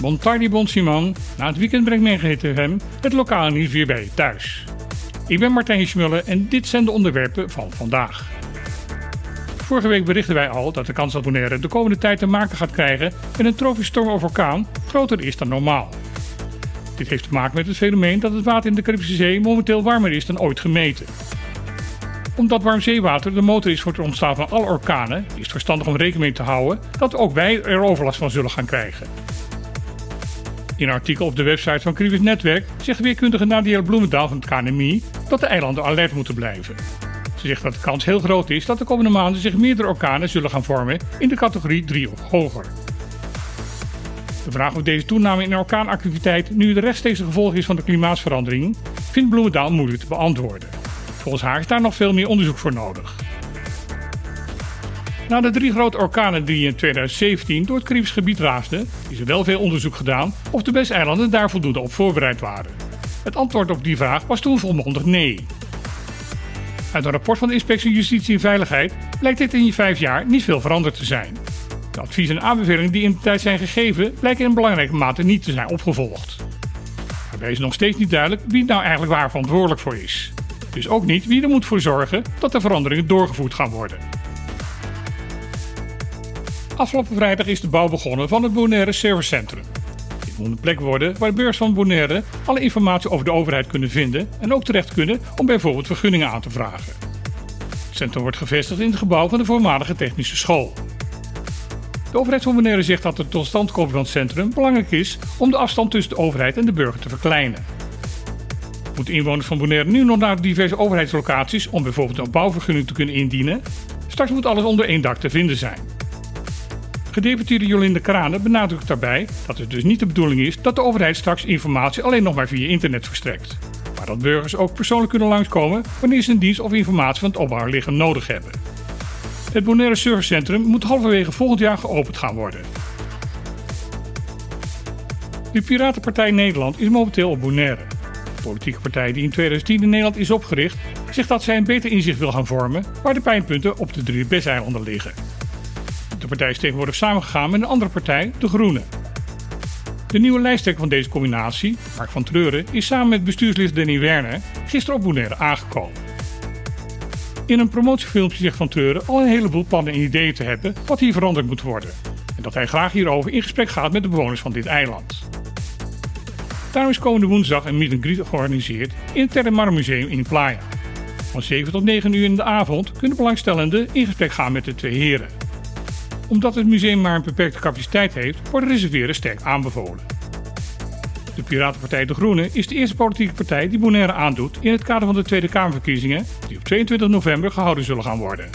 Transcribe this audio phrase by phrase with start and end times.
[0.00, 4.64] Montardi Bon Simon, na het weekend brengt mijn GTFM het lokale nieuws weer bij thuis.
[5.26, 8.26] Ik ben Martijn Schmullen en dit zijn de onderwerpen van vandaag.
[9.56, 12.70] Vorige week berichten wij al dat de kans dat de komende tijd te maken gaat
[12.70, 15.88] krijgen met een tropische storm of orkaan groter is dan normaal.
[16.96, 19.82] Dit heeft te maken met het fenomeen dat het water in de Caribische Zee momenteel
[19.82, 21.06] warmer is dan ooit gemeten.
[22.36, 25.86] Omdat warm zeewater de motor is voor het ontstaan van alle orkanen, is het verstandig
[25.86, 29.06] om rekening mee te houden dat ook wij er overlast van zullen gaan krijgen.
[30.76, 34.46] In een artikel op de website van Caribisch Netwerk zegt weerkundige Nadia Bloemendaal van het
[34.46, 36.74] KNMI dat de eilanden alert moeten blijven.
[37.40, 40.28] Ze zegt dat de kans heel groot is dat de komende maanden zich meerdere orkanen
[40.28, 42.64] zullen gaan vormen in de categorie 3 of hoger.
[44.44, 48.76] De vraag of deze toename in orkaanactiviteit nu de rechtstreekse gevolg is van de klimaatsverandering,
[49.10, 50.83] vindt Bloemendaal moeilijk te beantwoorden.
[51.24, 53.14] Volgens haar is daar nog veel meer onderzoek voor nodig.
[55.28, 59.26] Na de drie grote orkanen die in 2017 door het Caribisch gebied raasden, is er
[59.26, 62.70] wel veel onderzoek gedaan of de Westeilanden daar voldoende op voorbereid waren.
[63.22, 65.46] Het antwoord op die vraag was toen volmondig nee.
[66.92, 70.44] Uit een rapport van de Inspectie Justitie en Veiligheid blijkt dit in vijf jaar niet
[70.44, 71.36] veel veranderd te zijn.
[71.90, 75.42] De adviezen en aanbevelingen die in de tijd zijn gegeven blijken in belangrijke mate niet
[75.42, 76.36] te zijn opgevolgd.
[77.30, 80.32] Daarbij is nog steeds niet duidelijk wie nou eigenlijk waar verantwoordelijk voor is.
[80.74, 83.98] Dus ook niet wie er moet voor zorgen dat de veranderingen doorgevoerd gaan worden.
[86.76, 89.62] Afgelopen vrijdag is de bouw begonnen van het Bonaire Service Centrum.
[90.24, 93.66] Dit moet een plek worden waar de beurs van Bonaire alle informatie over de overheid
[93.66, 96.92] kunnen vinden en ook terecht kunnen om bijvoorbeeld vergunningen aan te vragen.
[97.68, 100.72] Het centrum wordt gevestigd in het gebouw van de voormalige technische school.
[102.12, 105.56] De overheid van Bonaire zegt dat de totstandkoming van het centrum belangrijk is om de
[105.56, 107.64] afstand tussen de overheid en de burger te verkleinen.
[108.96, 113.14] Moeten inwoners van Bonaire nu nog naar diverse overheidslocaties om bijvoorbeeld een bouwvergunning te kunnen
[113.14, 113.62] indienen?
[114.06, 115.78] Straks moet alles onder één dak te vinden zijn.
[117.10, 121.16] Gedeputeerde Jolinde Kranen benadrukt daarbij dat het dus niet de bedoeling is dat de overheid
[121.16, 123.58] straks informatie alleen nog maar via internet verstrekt.
[123.96, 127.38] Maar dat burgers ook persoonlijk kunnen langskomen wanneer ze een dienst of informatie van het
[127.38, 128.50] opbouwliggen nodig hebben.
[129.52, 132.60] Het Bonaire Service Centrum moet halverwege volgend jaar geopend gaan worden.
[135.52, 137.93] De Piratenpartij Nederland is momenteel op Bonaire.
[138.44, 140.76] Politieke partij die in 2010 in Nederland is opgericht,
[141.10, 144.26] zegt dat zij een beter inzicht wil gaan vormen waar de pijnpunten op de drie
[144.26, 145.12] BES-eilanden liggen.
[146.18, 148.84] De partij is tegenwoordig samengegaan met een andere partij, de Groenen.
[150.06, 154.40] De nieuwe lijsttrekker van deze combinatie, Mark van Treuren, is samen met bestuurslid Danny Werner
[154.66, 156.02] gisteren op Bonaire aangekomen.
[157.46, 161.00] In een promotiefilmpje zegt Van Treuren al een heleboel plannen en ideeën te hebben wat
[161.00, 161.90] hier veranderd moet worden.
[162.36, 165.33] En dat hij graag hierover in gesprek gaat met de bewoners van dit eiland.
[166.74, 170.58] Daarom is komende woensdag een meet and greet georganiseerd in het Terremar Museum in Playa.
[171.30, 174.74] Van 7 tot 9 uur in de avond kunnen belangstellenden in gesprek gaan met de
[174.74, 175.44] twee heren
[176.28, 179.98] omdat het museum maar een beperkte capaciteit heeft, wordt reserveren sterk aanbevolen.
[181.34, 185.06] De Piratenpartij De Groenen is de eerste politieke partij die Bonaire aandoet in het kader
[185.06, 188.50] van de Tweede Kamerverkiezingen die op 22 november gehouden zullen gaan worden.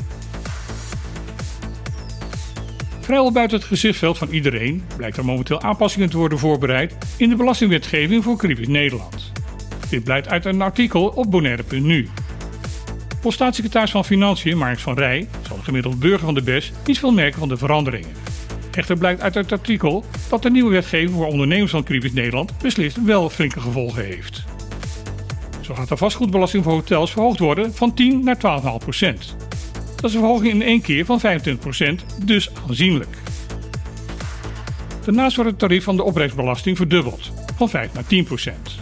[3.09, 7.35] Vrijwel buiten het gezichtsveld van iedereen blijkt er momenteel aanpassingen te worden voorbereid in de
[7.35, 9.31] belastingwetgeving voor Caribisch Nederland.
[9.89, 12.09] Dit blijkt uit een artikel op bonaire.nu.
[13.21, 17.11] Poststaatssecretaris van Financiën, Mark van Rij, zal de gemiddelde burger van de BES niet veel
[17.11, 18.11] merken van de veranderingen.
[18.71, 23.03] Echter blijkt uit het artikel dat de nieuwe wetgeving voor ondernemers van Caribisch Nederland beslist
[23.03, 24.43] wel flinke gevolgen heeft.
[25.61, 29.35] Zo gaat de vastgoedbelasting voor hotels verhoogd worden van 10 naar 12,5 procent.
[30.01, 33.17] Dat is een verhoging in één keer van 25 procent, dus aanzienlijk.
[35.05, 38.75] Daarnaast wordt het tarief van de opbrengstbelasting verdubbeld, van 5 naar 10 procent.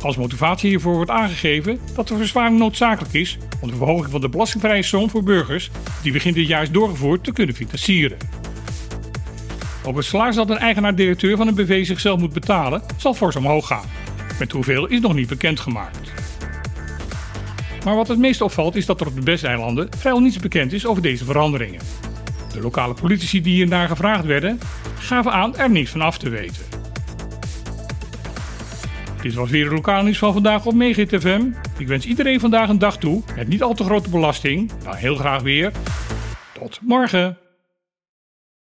[0.00, 4.28] Als motivatie hiervoor wordt aangegeven dat de verzwaring noodzakelijk is om de verhoging van de
[4.28, 5.70] belastingvrije som voor burgers,
[6.02, 8.18] die begin dit jaar is doorgevoerd, te kunnen financieren.
[9.84, 13.66] Ook het salaris dat een eigenaar-directeur van een BV zichzelf moet betalen, zal fors omhoog
[13.66, 13.88] gaan.
[14.38, 16.12] Met hoeveel is nog niet bekendgemaakt.
[17.84, 20.86] Maar wat het meest opvalt is dat er op de Besteilanden vrijwel niets bekend is
[20.86, 21.80] over deze veranderingen.
[22.52, 24.58] De lokale politici die hiernaar gevraagd werden,
[24.98, 26.62] gaven aan er niets van af te weten.
[29.22, 31.42] Dit was weer de lokale nieuws van vandaag op Megahit FM.
[31.78, 34.70] Ik wens iedereen vandaag een dag toe met niet al te grote belasting.
[34.84, 35.72] Nou, heel graag weer.
[36.52, 37.49] Tot morgen.